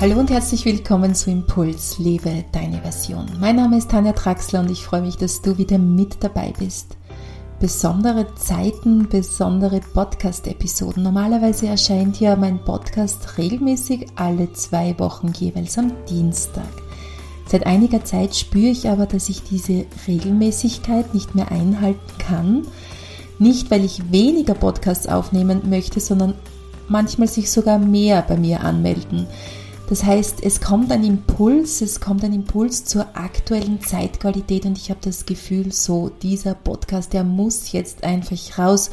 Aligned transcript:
Hallo 0.00 0.18
und 0.18 0.28
herzlich 0.28 0.64
willkommen 0.64 1.14
zu 1.14 1.30
Impuls, 1.30 2.00
lebe 2.00 2.44
deine 2.50 2.82
Version. 2.82 3.26
Mein 3.38 3.54
Name 3.54 3.78
ist 3.78 3.92
Tanja 3.92 4.12
Traxler 4.12 4.58
und 4.60 4.70
ich 4.70 4.84
freue 4.84 5.02
mich, 5.02 5.16
dass 5.16 5.40
du 5.40 5.56
wieder 5.56 5.78
mit 5.78 6.16
dabei 6.22 6.52
bist. 6.58 6.96
Besondere 7.60 8.34
Zeiten, 8.34 9.08
besondere 9.08 9.80
Podcast-Episoden. 9.80 11.04
Normalerweise 11.04 11.68
erscheint 11.68 12.18
ja 12.18 12.34
mein 12.34 12.64
Podcast 12.64 13.38
regelmäßig 13.38 14.08
alle 14.16 14.52
zwei 14.52 14.98
Wochen 14.98 15.32
jeweils 15.38 15.78
am 15.78 15.92
Dienstag. 16.10 16.68
Seit 17.46 17.64
einiger 17.64 18.04
Zeit 18.04 18.34
spüre 18.34 18.70
ich 18.70 18.88
aber, 18.88 19.06
dass 19.06 19.28
ich 19.28 19.44
diese 19.44 19.86
Regelmäßigkeit 20.08 21.14
nicht 21.14 21.36
mehr 21.36 21.52
einhalten 21.52 22.18
kann. 22.18 22.66
Nicht, 23.38 23.70
weil 23.70 23.84
ich 23.84 24.10
weniger 24.10 24.54
Podcasts 24.54 25.06
aufnehmen 25.06 25.62
möchte, 25.70 26.00
sondern 26.00 26.34
manchmal 26.88 27.28
sich 27.28 27.50
sogar 27.50 27.78
mehr 27.78 28.22
bei 28.22 28.36
mir 28.36 28.60
anmelden. 28.62 29.28
Das 29.88 30.02
heißt, 30.02 30.42
es 30.42 30.62
kommt 30.62 30.90
ein 30.90 31.04
Impuls, 31.04 31.82
es 31.82 32.00
kommt 32.00 32.24
ein 32.24 32.32
Impuls 32.32 32.86
zur 32.86 33.06
aktuellen 33.14 33.82
Zeitqualität 33.82 34.64
und 34.64 34.78
ich 34.78 34.88
habe 34.88 35.00
das 35.02 35.26
Gefühl, 35.26 35.72
so 35.72 36.10
dieser 36.22 36.54
Podcast, 36.54 37.12
der 37.12 37.22
muss 37.22 37.72
jetzt 37.72 38.02
einfach 38.02 38.58
raus 38.58 38.90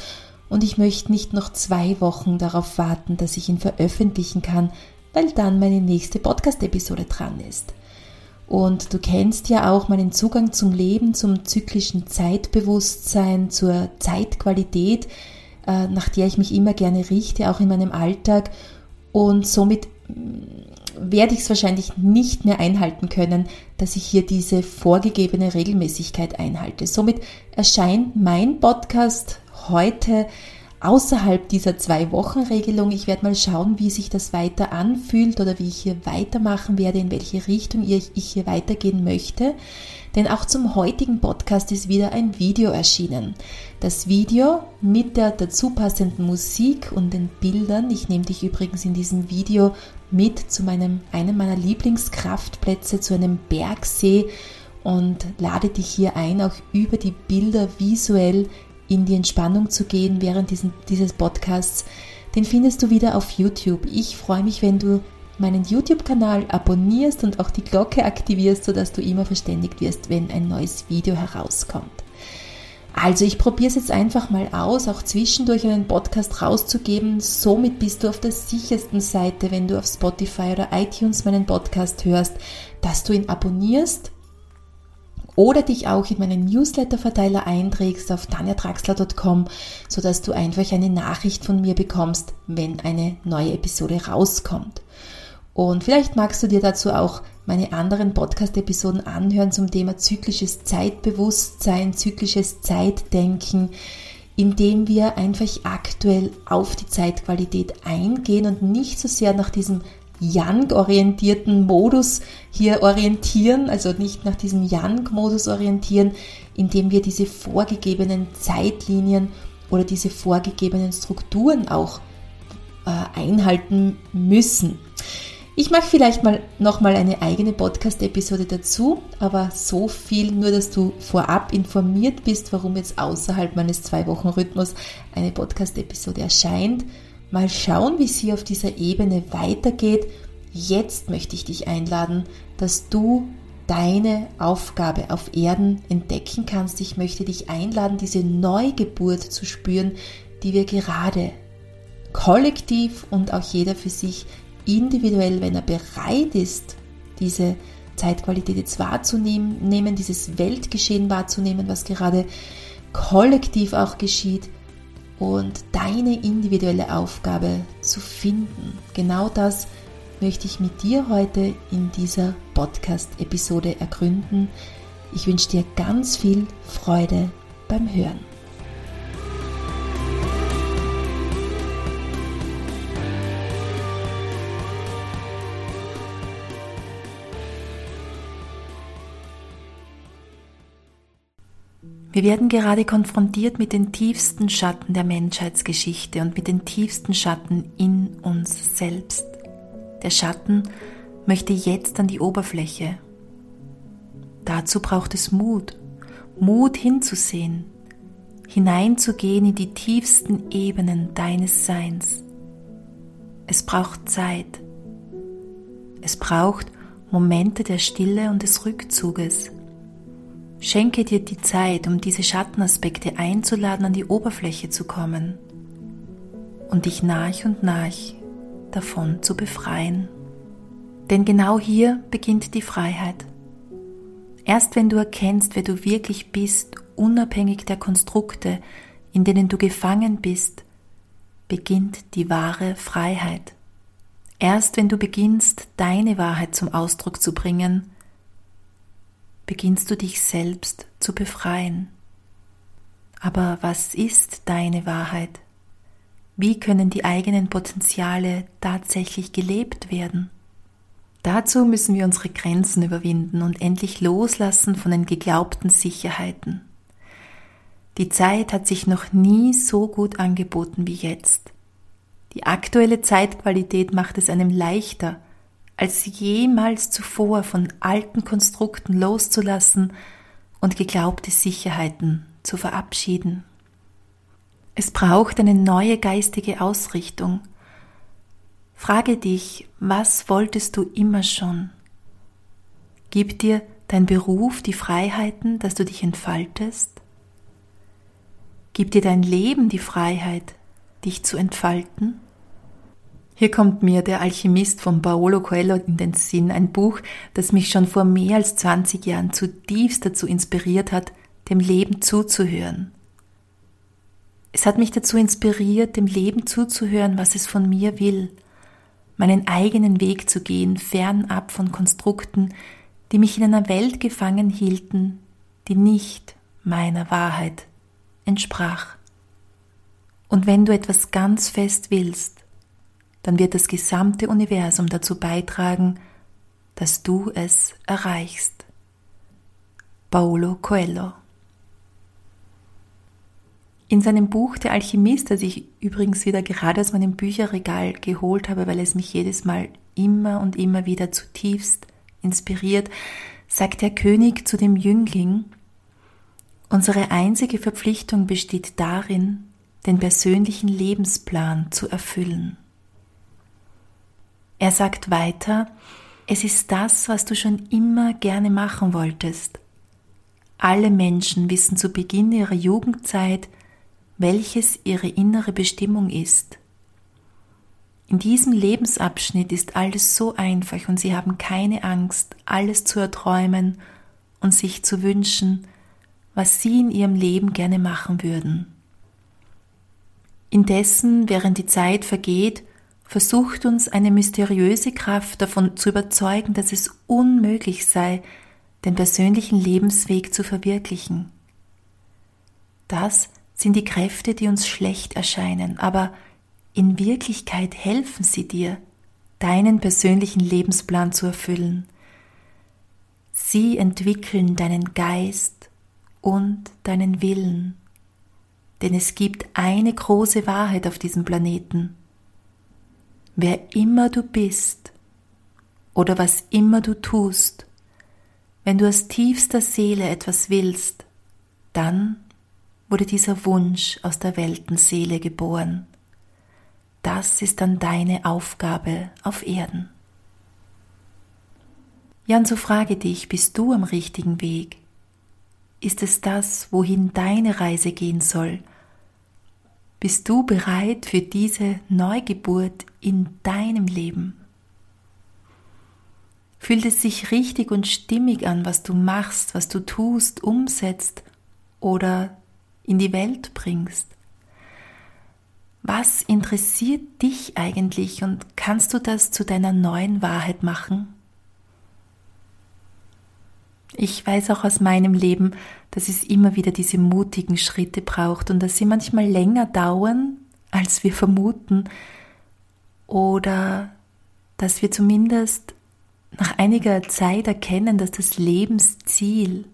und 0.50 0.66
ich 0.66 0.78
möchte 0.78 1.12
nicht 1.12 1.32
noch 1.32 1.54
zwei 1.54 1.96
Wochen 2.02 2.38
darauf 2.38 2.78
warten, 2.78 3.16
dass 3.16 3.38
ich 3.38 3.48
ihn 3.48 3.58
veröffentlichen 3.58 4.42
kann, 4.42 4.70
weil 5.14 5.32
dann 5.32 5.60
meine 5.60 5.80
nächste 5.80 6.20
Podcast-Episode 6.20 7.06
dran 7.06 7.40
ist. 7.40 7.74
Und 8.48 8.94
du 8.94 9.00
kennst 9.00 9.48
ja 9.48 9.72
auch 9.72 9.88
meinen 9.88 10.12
Zugang 10.12 10.52
zum 10.52 10.74
Leben, 10.74 11.14
zum 11.14 11.46
zyklischen 11.46 12.06
Zeitbewusstsein, 12.08 13.50
zur 13.50 13.88
Zeitqualität, 14.00 15.08
äh, 15.66 15.88
nach 15.88 16.10
der 16.10 16.28
ich 16.28 16.38
mich 16.38 16.54
immer 16.54 16.74
gerne 16.74 17.10
richte, 17.10 17.50
auch 17.50 17.62
in 17.62 17.70
meinem 17.70 17.94
Alltag. 17.94 18.52
Und 19.14 19.48
somit 19.48 19.88
werde 21.00 21.34
ich 21.34 21.42
es 21.42 21.50
wahrscheinlich 21.50 21.98
nicht 21.98 22.46
mehr 22.46 22.60
einhalten 22.60 23.10
können, 23.10 23.48
dass 23.78 23.96
ich 23.96 24.06
hier 24.06 24.26
diese 24.26 24.64
vorgegebene 24.64 25.54
Regelmäßigkeit 25.54 26.40
einhalte. 26.40 26.88
Somit 26.88 27.22
erscheint 27.56 28.16
mein 28.16 28.60
Podcast 28.60 29.40
heute 29.70 30.28
außerhalb 30.82 31.48
dieser 31.48 31.78
Zwei-Wochen-Regelung. 31.78 32.92
Ich 32.92 33.08
werde 33.08 33.24
mal 33.24 33.36
schauen, 33.36 33.78
wie 33.78 33.90
sich 33.92 34.10
das 34.10 34.34
weiter 34.34 34.74
anfühlt 34.74 35.40
oder 35.40 35.58
wie 35.60 35.68
ich 35.68 35.78
hier 35.78 35.96
weitermachen 36.06 36.78
werde, 36.78 37.00
in 37.00 37.12
welche 37.12 37.48
Richtung 37.48 37.84
ich 37.84 38.12
hier 38.16 38.48
weitergehen 38.48 39.04
möchte. 39.04 39.54
Denn 40.16 40.28
auch 40.28 40.44
zum 40.44 40.76
heutigen 40.76 41.22
Podcast 41.22 41.72
ist 41.72 41.88
wieder 41.88 42.12
ein 42.12 42.38
Video 42.38 42.72
erschienen. 42.72 43.36
Das 43.80 44.08
Video 44.08 44.64
mit 44.82 45.16
der 45.16 45.32
dazu 45.32 45.70
passenden 45.70 46.26
Musik 46.26 46.92
und 46.92 47.14
den 47.14 47.30
Bildern. 47.40 47.90
Ich 47.92 48.10
nehme 48.10 48.26
dich 48.26 48.44
übrigens 48.44 48.84
in 48.84 48.94
diesem 48.94 49.30
Video 49.30 49.74
mit 50.10 50.52
zu 50.52 50.64
meinem, 50.64 51.00
einem 51.12 51.38
meiner 51.38 51.56
Lieblingskraftplätze, 51.56 53.00
zu 53.00 53.14
einem 53.14 53.40
Bergsee 53.48 54.26
und 54.84 55.28
lade 55.38 55.70
dich 55.70 55.88
hier 55.88 56.18
ein, 56.18 56.42
auch 56.42 56.56
über 56.74 56.98
die 56.98 57.14
Bilder 57.28 57.70
visuell 57.78 58.50
in 58.92 59.06
die 59.06 59.16
Entspannung 59.16 59.70
zu 59.70 59.86
gehen 59.86 60.22
während 60.22 60.52
diesen, 60.52 60.74
dieses 60.90 61.14
Podcasts. 61.14 61.86
Den 62.36 62.46
findest 62.46 62.84
du 62.84 62.90
wieder 62.90 63.16
auf 63.16 63.32
YouTube. 63.32 63.86
Ich 63.92 64.18
freue 64.18 64.44
mich, 64.44 64.62
wenn 64.62 64.80
du 64.80 65.02
meinen 65.38 65.64
YouTube-Kanal 65.64 66.46
abonnierst 66.50 67.24
und 67.24 67.40
auch 67.40 67.50
die 67.50 67.64
Glocke 67.64 68.04
aktivierst, 68.04 68.66
sodass 68.66 68.92
du 68.92 69.02
immer 69.02 69.26
verständigt 69.26 69.82
wirst, 69.82 70.10
wenn 70.10 70.30
ein 70.30 70.48
neues 70.48 70.86
Video 70.90 71.16
herauskommt. 71.16 71.86
Also 72.94 73.24
ich 73.24 73.38
probiere 73.38 73.70
es 73.70 73.76
jetzt 73.76 73.92
einfach 73.92 74.30
mal 74.30 74.50
aus, 74.52 74.90
auch 74.90 75.02
zwischendurch 75.02 75.66
einen 75.66 75.88
Podcast 75.88 76.42
rauszugeben. 76.42 77.22
Somit 77.22 77.80
bist 77.80 78.04
du 78.04 78.10
auf 78.10 78.20
der 78.20 78.34
sichersten 78.34 79.00
Seite, 79.00 79.50
wenn 79.50 79.68
du 79.68 79.80
auf 79.80 79.86
Spotify 79.88 80.52
oder 80.52 80.70
iTunes 80.74 81.24
meinen 81.24 81.46
Podcast 81.46 82.04
hörst, 82.04 82.34
dass 82.82 83.06
du 83.06 83.14
ihn 83.14 83.30
abonnierst 83.30 84.12
oder 85.36 85.62
dich 85.62 85.88
auch 85.88 86.10
in 86.10 86.20
meinen 86.20 86.46
Newsletter-Verteiler 86.46 87.48
einträgst 87.48 88.12
auf 88.12 88.28
tanjatraxler.com, 88.28 89.46
sodass 89.88 90.22
du 90.22 90.34
einfach 90.34 90.72
eine 90.72 90.90
Nachricht 90.90 91.46
von 91.46 91.62
mir 91.62 91.76
bekommst, 91.76 92.34
wenn 92.48 92.80
eine 92.82 93.18
neue 93.24 93.54
Episode 93.54 94.06
rauskommt. 94.08 94.82
Und 95.54 95.84
vielleicht 95.84 96.16
magst 96.16 96.42
du 96.44 96.48
dir 96.48 96.62
dazu 96.62 96.92
auch 96.92 97.22
meine 97.46 97.74
anderen 97.74 98.14
Podcast-Episoden 98.14 99.06
anhören 99.06 99.52
zum 99.52 99.70
Thema 99.70 99.98
zyklisches 99.98 100.64
Zeitbewusstsein, 100.64 101.94
zyklisches 101.94 102.62
Zeitdenken, 102.62 103.70
indem 104.38 104.88
wir 104.88 105.18
einfach 105.18 105.50
aktuell 105.64 106.32
auf 106.46 106.76
die 106.76 106.88
Zeitqualität 106.88 107.86
eingehen 107.86 108.46
und 108.46 108.62
nicht 108.62 109.00
so 109.00 109.08
sehr 109.08 109.34
nach 109.34 109.50
diesem 109.50 109.82
Yang-orientierten 110.22 111.66
Modus 111.66 112.22
hier 112.52 112.84
orientieren, 112.84 113.70
also 113.70 113.92
nicht 113.92 114.24
nach 114.24 114.36
diesem 114.36 114.64
Yang-Modus 114.64 115.48
orientieren, 115.48 116.12
indem 116.56 116.92
wir 116.92 117.02
diese 117.02 117.26
vorgegebenen 117.26 118.28
Zeitlinien 118.34 119.30
oder 119.72 119.84
diese 119.84 120.12
vorgegebenen 120.12 120.94
Strukturen 120.94 121.68
auch 121.68 122.00
äh, 122.86 123.20
einhalten 123.20 123.98
müssen. 124.14 124.78
Ich 125.56 125.70
mache 125.70 125.84
vielleicht 125.84 126.24
mal 126.24 126.42
nochmal 126.60 126.96
eine 126.96 127.22
eigene 127.22 127.52
Podcast-Episode 127.52 128.46
dazu, 128.46 129.02
aber 129.20 129.50
so 129.54 129.88
viel 129.88 130.32
nur, 130.32 130.50
dass 130.50 130.70
du 130.70 130.94
vorab 131.00 131.52
informiert 131.52 132.24
bist, 132.24 132.54
warum 132.54 132.78
jetzt 132.78 132.98
außerhalb 132.98 133.56
meines 133.56 133.84
Zwei-Wochen-Rhythmus 133.84 134.76
eine 135.14 135.32
Podcast-Episode 135.32 136.22
erscheint. 136.22 136.86
Mal 137.32 137.48
schauen, 137.48 137.98
wie 137.98 138.08
sie 138.08 138.34
auf 138.34 138.44
dieser 138.44 138.78
Ebene 138.78 139.24
weitergeht. 139.32 140.06
Jetzt 140.52 141.10
möchte 141.10 141.36
ich 141.36 141.46
dich 141.46 141.68
einladen, 141.68 142.26
dass 142.58 142.90
du 142.90 143.30
deine 143.68 144.28
Aufgabe 144.38 145.10
auf 145.10 145.34
Erden 145.34 145.82
entdecken 145.88 146.46
kannst. 146.46 146.82
Ich 146.82 146.98
möchte 146.98 147.24
dich 147.24 147.50
einladen, 147.50 147.98
diese 147.98 148.20
Neugeburt 148.20 149.22
zu 149.22 149.46
spüren, 149.46 149.94
die 150.44 150.54
wir 150.54 150.66
gerade 150.66 151.32
kollektiv 152.12 153.08
und 153.10 153.34
auch 153.34 153.54
jeder 153.54 153.76
für 153.76 153.90
sich 153.90 154.26
individuell, 154.66 155.40
wenn 155.40 155.56
er 155.56 155.62
bereit 155.62 156.36
ist, 156.36 156.76
diese 157.22 157.56
Zeitqualität 157.96 158.58
jetzt 158.58 158.78
wahrzunehmen, 158.78 159.96
dieses 159.96 160.38
Weltgeschehen 160.38 161.10
wahrzunehmen, 161.10 161.70
was 161.70 161.86
gerade 161.86 162.26
kollektiv 162.92 163.72
auch 163.72 163.98
geschieht 163.98 164.50
und 165.22 165.64
deine 165.72 166.16
individuelle 166.16 166.92
Aufgabe 166.92 167.60
zu 167.82 168.00
finden. 168.00 168.80
Genau 168.96 169.30
das 169.30 169.68
möchte 170.20 170.48
ich 170.48 170.60
mit 170.60 170.82
dir 170.82 171.10
heute 171.10 171.54
in 171.70 171.92
dieser 171.96 172.34
Podcast-Episode 172.56 173.80
ergründen. 173.80 174.50
Ich 175.14 175.28
wünsche 175.28 175.50
dir 175.50 175.64
ganz 175.76 176.18
viel 176.18 176.48
Freude 176.64 177.30
beim 177.68 177.94
Hören. 177.94 178.31
Wir 192.14 192.24
werden 192.24 192.50
gerade 192.50 192.84
konfrontiert 192.84 193.58
mit 193.58 193.72
den 193.72 193.94
tiefsten 193.94 194.50
Schatten 194.50 194.94
der 194.94 195.06
Menschheitsgeschichte 195.06 196.22
und 196.22 196.36
mit 196.36 196.48
den 196.48 196.66
tiefsten 196.66 197.14
Schatten 197.14 197.72
in 197.78 198.20
uns 198.22 198.78
selbst. 198.78 199.26
Der 200.04 200.10
Schatten 200.10 200.64
möchte 201.26 201.54
jetzt 201.54 202.00
an 202.02 202.08
die 202.08 202.20
Oberfläche. 202.20 202.98
Dazu 204.44 204.82
braucht 204.82 205.14
es 205.14 205.32
Mut, 205.32 205.78
Mut 206.38 206.76
hinzusehen, 206.76 207.66
hineinzugehen 208.48 209.46
in 209.46 209.56
die 209.56 209.74
tiefsten 209.74 210.52
Ebenen 210.52 211.14
deines 211.14 211.66
Seins. 211.66 212.24
Es 213.48 213.64
braucht 213.64 214.10
Zeit. 214.10 214.60
Es 216.02 216.18
braucht 216.18 216.72
Momente 217.10 217.64
der 217.64 217.78
Stille 217.78 218.30
und 218.32 218.44
des 218.44 218.66
Rückzuges. 218.66 219.52
Schenke 220.64 221.04
dir 221.04 221.20
die 221.20 221.38
Zeit, 221.38 221.88
um 221.88 222.00
diese 222.00 222.22
Schattenaspekte 222.22 223.18
einzuladen, 223.18 223.84
an 223.84 223.94
die 223.94 224.06
Oberfläche 224.06 224.70
zu 224.70 224.84
kommen 224.84 225.40
und 226.70 226.86
dich 226.86 227.02
nach 227.02 227.44
und 227.46 227.64
nach 227.64 227.96
davon 228.70 229.24
zu 229.24 229.36
befreien. 229.36 230.08
Denn 231.10 231.26
genau 231.26 231.60
hier 231.60 232.04
beginnt 232.12 232.54
die 232.54 232.62
Freiheit. 232.62 233.26
Erst 234.46 234.76
wenn 234.76 234.88
du 234.88 234.98
erkennst, 234.98 235.56
wer 235.56 235.64
du 235.64 235.84
wirklich 235.84 236.32
bist, 236.32 236.76
unabhängig 236.96 237.66
der 237.66 237.78
Konstrukte, 237.78 238.60
in 239.14 239.24
denen 239.24 239.48
du 239.48 239.58
gefangen 239.58 240.18
bist, 240.18 240.64
beginnt 241.48 242.14
die 242.14 242.30
wahre 242.30 242.76
Freiheit. 242.76 243.54
Erst 244.38 244.78
wenn 244.78 244.90
du 244.90 244.98
beginnst, 244.98 245.68
deine 245.78 246.20
Wahrheit 246.20 246.54
zum 246.54 246.72
Ausdruck 246.72 247.20
zu 247.20 247.34
bringen, 247.34 247.90
beginnst 249.52 249.92
du 249.92 249.98
dich 249.98 250.22
selbst 250.22 250.86
zu 251.02 251.14
befreien. 251.14 251.90
Aber 253.20 253.58
was 253.60 253.94
ist 253.94 254.44
deine 254.46 254.86
Wahrheit? 254.86 255.42
Wie 256.38 256.58
können 256.58 256.90
die 256.90 257.04
eigenen 257.04 257.50
Potenziale 257.50 258.46
tatsächlich 258.62 259.34
gelebt 259.34 259.92
werden? 259.92 260.30
Dazu 261.22 261.66
müssen 261.66 261.96
wir 261.96 262.06
unsere 262.06 262.30
Grenzen 262.30 262.82
überwinden 262.82 263.42
und 263.42 263.62
endlich 263.62 264.00
loslassen 264.00 264.78
von 264.78 264.92
den 264.92 265.06
geglaubten 265.06 265.70
Sicherheiten. 265.70 266.62
Die 267.98 268.08
Zeit 268.08 268.54
hat 268.54 268.68
sich 268.68 268.88
noch 268.88 269.12
nie 269.12 269.54
so 269.54 269.90
gut 269.90 270.18
angeboten 270.18 270.88
wie 270.88 270.96
jetzt. 270.96 271.52
Die 272.36 272.46
aktuelle 272.46 273.02
Zeitqualität 273.02 273.94
macht 273.94 274.18
es 274.18 274.30
einem 274.30 274.50
leichter, 274.50 275.20
als 275.82 276.06
jemals 276.06 276.92
zuvor 276.92 277.42
von 277.42 277.68
alten 277.80 278.24
Konstrukten 278.24 279.00
loszulassen 279.00 279.94
und 280.60 280.76
geglaubte 280.76 281.32
Sicherheiten 281.32 282.28
zu 282.44 282.56
verabschieden. 282.56 283.44
Es 284.76 284.92
braucht 284.92 285.40
eine 285.40 285.56
neue 285.56 285.98
geistige 285.98 286.62
Ausrichtung, 286.62 287.42
Frage 288.76 289.16
dich, 289.16 289.68
was 289.80 290.28
wolltest 290.28 290.76
du 290.76 290.82
immer 290.96 291.22
schon? 291.22 291.70
Gibt 293.12 293.44
dir 293.44 293.62
dein 293.88 294.08
Beruf 294.08 294.64
die 294.64 294.74
Freiheiten, 294.74 295.60
dass 295.60 295.76
du 295.76 295.86
dich 295.86 296.02
entfaltest? 296.02 296.90
Gibt 298.74 298.96
dir 298.96 299.02
dein 299.02 299.22
Leben 299.22 299.70
die 299.70 299.78
Freiheit, 299.78 300.56
dich 301.06 301.22
zu 301.24 301.38
entfalten? 301.38 302.20
Hier 303.42 303.50
kommt 303.50 303.82
mir 303.82 304.04
der 304.04 304.22
Alchemist 304.22 304.82
von 304.82 305.02
Paolo 305.02 305.42
Coelho 305.42 305.74
in 305.74 305.98
den 305.98 306.14
Sinn, 306.14 306.52
ein 306.52 306.72
Buch, 306.72 307.00
das 307.34 307.52
mich 307.52 307.70
schon 307.70 307.88
vor 307.88 308.04
mehr 308.04 308.36
als 308.36 308.56
20 308.56 309.04
Jahren 309.08 309.34
zutiefst 309.34 310.06
dazu 310.06 310.28
inspiriert 310.28 310.92
hat, 310.92 311.12
dem 311.50 311.60
Leben 311.60 312.04
zuzuhören. 312.04 312.92
Es 314.52 314.68
hat 314.68 314.78
mich 314.78 314.92
dazu 314.92 315.18
inspiriert, 315.18 315.98
dem 315.98 316.06
Leben 316.06 316.46
zuzuhören, 316.46 317.18
was 317.18 317.34
es 317.34 317.48
von 317.48 317.68
mir 317.68 318.00
will, 318.00 318.30
meinen 319.18 319.48
eigenen 319.48 320.00
Weg 320.00 320.30
zu 320.30 320.42
gehen, 320.42 320.78
fernab 320.78 321.52
von 321.52 321.72
Konstrukten, 321.72 322.54
die 323.12 323.18
mich 323.18 323.40
in 323.40 323.44
einer 323.44 323.68
Welt 323.68 324.00
gefangen 324.00 324.52
hielten, 324.52 325.18
die 325.68 325.76
nicht 325.76 326.36
meiner 326.64 327.10
Wahrheit 327.10 327.66
entsprach. 328.24 328.98
Und 330.28 330.46
wenn 330.46 330.64
du 330.64 330.76
etwas 330.76 331.10
ganz 331.10 331.50
fest 331.50 331.90
willst, 331.90 332.41
dann 333.24 333.40
wird 333.40 333.54
das 333.54 333.68
gesamte 333.68 334.28
Universum 334.28 334.88
dazu 334.88 335.20
beitragen, 335.20 336.00
dass 336.76 337.04
du 337.04 337.32
es 337.34 337.76
erreichst. 337.86 338.66
Paolo 340.10 340.56
Coelho 340.62 341.14
in 343.92 344.00
seinem 344.00 344.30
Buch 344.30 344.58
Der 344.58 344.72
Alchemist, 344.72 345.32
das 345.32 345.42
ich 345.42 345.66
übrigens 345.82 346.26
wieder 346.26 346.42
gerade 346.42 346.80
aus 346.80 346.94
meinem 346.94 347.18
Bücherregal 347.18 347.92
geholt 347.92 348.48
habe, 348.48 348.66
weil 348.66 348.80
es 348.80 348.96
mich 348.96 349.14
jedes 349.14 349.44
Mal 349.44 349.68
immer 349.96 350.40
und 350.40 350.56
immer 350.56 350.86
wieder 350.86 351.12
zutiefst 351.12 351.88
inspiriert, 352.22 352.90
sagt 353.50 353.82
der 353.82 353.90
König 353.90 354.48
zu 354.48 354.56
dem 354.56 354.78
Jüngling, 354.78 355.44
unsere 356.70 357.12
einzige 357.12 357.58
Verpflichtung 357.58 358.28
besteht 358.28 358.80
darin, 358.80 359.44
den 359.86 360.00
persönlichen 360.00 360.70
Lebensplan 360.70 361.68
zu 361.72 361.90
erfüllen. 361.90 362.56
Er 364.62 364.70
sagt 364.70 365.10
weiter, 365.10 365.66
es 366.28 366.44
ist 366.44 366.72
das, 366.72 367.10
was 367.10 367.26
du 367.26 367.36
schon 367.36 367.66
immer 367.72 368.14
gerne 368.14 368.52
machen 368.52 368.94
wolltest. 368.94 369.60
Alle 370.60 370.92
Menschen 370.92 371.50
wissen 371.50 371.78
zu 371.78 371.90
Beginn 371.90 372.32
ihrer 372.32 372.54
Jugendzeit, 372.54 373.50
welches 374.20 374.78
ihre 374.84 375.08
innere 375.08 375.52
Bestimmung 375.52 376.12
ist. 376.12 376.60
In 378.08 378.20
diesem 378.20 378.54
Lebensabschnitt 378.54 379.52
ist 379.52 379.76
alles 379.76 380.16
so 380.16 380.36
einfach 380.36 380.88
und 380.88 381.00
sie 381.00 381.16
haben 381.16 381.40
keine 381.40 381.84
Angst, 381.84 382.36
alles 382.46 382.84
zu 382.84 383.00
erträumen 383.00 383.80
und 384.42 384.54
sich 384.54 384.84
zu 384.84 385.02
wünschen, 385.02 385.66
was 386.36 386.62
sie 386.62 386.82
in 386.82 386.92
ihrem 386.92 387.16
Leben 387.16 387.54
gerne 387.54 387.80
machen 387.80 388.22
würden. 388.22 388.68
Indessen, 390.52 391.30
während 391.30 391.58
die 391.58 391.66
Zeit 391.66 392.06
vergeht, 392.06 392.62
versucht 393.12 393.66
uns 393.66 393.90
eine 393.90 394.10
mysteriöse 394.10 394.94
Kraft 394.94 395.42
davon 395.42 395.76
zu 395.76 395.90
überzeugen, 395.90 396.54
dass 396.54 396.72
es 396.72 396.92
unmöglich 397.08 397.86
sei, 397.86 398.24
den 398.86 398.96
persönlichen 398.96 399.60
Lebensweg 399.60 400.34
zu 400.34 400.46
verwirklichen. 400.46 401.30
Das 402.88 403.28
sind 403.54 403.76
die 403.76 403.84
Kräfte, 403.84 404.34
die 404.34 404.48
uns 404.48 404.66
schlecht 404.66 405.18
erscheinen, 405.18 405.78
aber 405.78 406.14
in 406.74 406.98
Wirklichkeit 407.00 407.76
helfen 407.76 408.24
sie 408.24 408.48
dir, 408.48 408.78
deinen 409.40 409.82
persönlichen 409.82 410.40
Lebensplan 410.40 411.12
zu 411.12 411.26
erfüllen. 411.26 411.90
Sie 413.34 413.78
entwickeln 413.78 414.56
deinen 414.56 414.94
Geist 414.94 415.70
und 416.22 416.72
deinen 416.84 417.22
Willen, 417.22 417.76
denn 418.82 418.94
es 418.94 419.16
gibt 419.16 419.48
eine 419.54 419.94
große 419.94 420.48
Wahrheit 420.48 420.88
auf 420.88 420.98
diesem 420.98 421.26
Planeten. 421.26 421.98
Wer 423.36 423.76
immer 423.76 424.10
du 424.10 424.24
bist 424.24 424.92
oder 425.94 426.18
was 426.18 426.46
immer 426.50 426.82
du 426.82 427.00
tust, 427.00 427.66
wenn 428.64 428.78
du 428.78 428.88
aus 428.88 429.08
tiefster 429.08 429.62
Seele 429.62 430.08
etwas 430.10 430.50
willst, 430.50 431.06
dann 431.74 432.18
wurde 432.90 433.06
dieser 433.06 433.46
Wunsch 433.46 434.00
aus 434.04 434.20
der 434.20 434.38
Weltenseele 434.38 435.20
geboren. 435.20 435.88
Das 437.04 437.42
ist 437.42 437.62
dann 437.62 437.80
deine 437.80 438.26
Aufgabe 438.26 439.10
auf 439.24 439.48
Erden. 439.48 439.90
Jan, 442.28 442.46
so 442.46 442.56
frage 442.56 442.98
dich, 442.98 443.30
bist 443.30 443.58
du 443.58 443.74
am 443.74 443.84
richtigen 443.84 444.42
Weg? 444.42 444.78
Ist 445.80 446.04
es 446.04 446.22
das, 446.22 446.72
wohin 446.72 447.12
deine 447.14 447.60
Reise 447.60 447.92
gehen 447.92 448.22
soll? 448.22 448.60
Bist 450.00 450.30
du 450.30 450.46
bereit 450.46 451.08
für 451.08 451.22
diese 451.22 451.80
Neugeburt 451.90 452.86
in 453.02 453.30
deinem 453.44 453.88
Leben? 453.88 454.38
Fühlt 456.60 456.86
es 456.86 457.02
sich 457.02 457.32
richtig 457.32 457.72
und 457.72 457.88
stimmig 457.88 458.48
an, 458.48 458.66
was 458.66 458.84
du 458.84 458.94
machst, 458.94 459.56
was 459.56 459.68
du 459.68 459.80
tust, 459.80 460.44
umsetzt? 460.44 461.24
Oder 461.80 462.38
in 462.84 463.00
die 463.00 463.12
Welt 463.12 463.54
bringst. 463.56 464.08
Was 465.84 466.22
interessiert 466.22 467.22
dich 467.24 467.58
eigentlich 467.58 468.24
und 468.24 468.56
kannst 468.56 468.94
du 468.94 469.00
das 469.00 469.32
zu 469.32 469.44
deiner 469.44 469.74
neuen 469.74 470.22
Wahrheit 470.22 470.62
machen? 470.62 471.14
Ich 473.96 474.26
weiß 474.26 474.52
auch 474.52 474.64
aus 474.64 474.80
meinem 474.80 475.14
Leben, 475.14 475.52
dass 475.90 476.08
es 476.08 476.24
immer 476.24 476.56
wieder 476.56 476.72
diese 476.72 476.98
mutigen 476.98 477.58
Schritte 477.58 478.02
braucht 478.02 478.52
und 478.52 478.60
dass 478.60 478.78
sie 478.78 478.86
manchmal 478.86 479.26
länger 479.26 479.66
dauern, 479.66 480.38
als 480.70 481.04
wir 481.04 481.12
vermuten, 481.12 481.86
oder 483.12 483.90
dass 484.56 484.82
wir 484.82 484.90
zumindest 484.90 485.74
nach 486.40 486.58
einiger 486.58 487.04
Zeit 487.04 487.46
erkennen, 487.46 487.98
dass 487.98 488.12
das 488.12 488.38
Lebensziel 488.38 489.66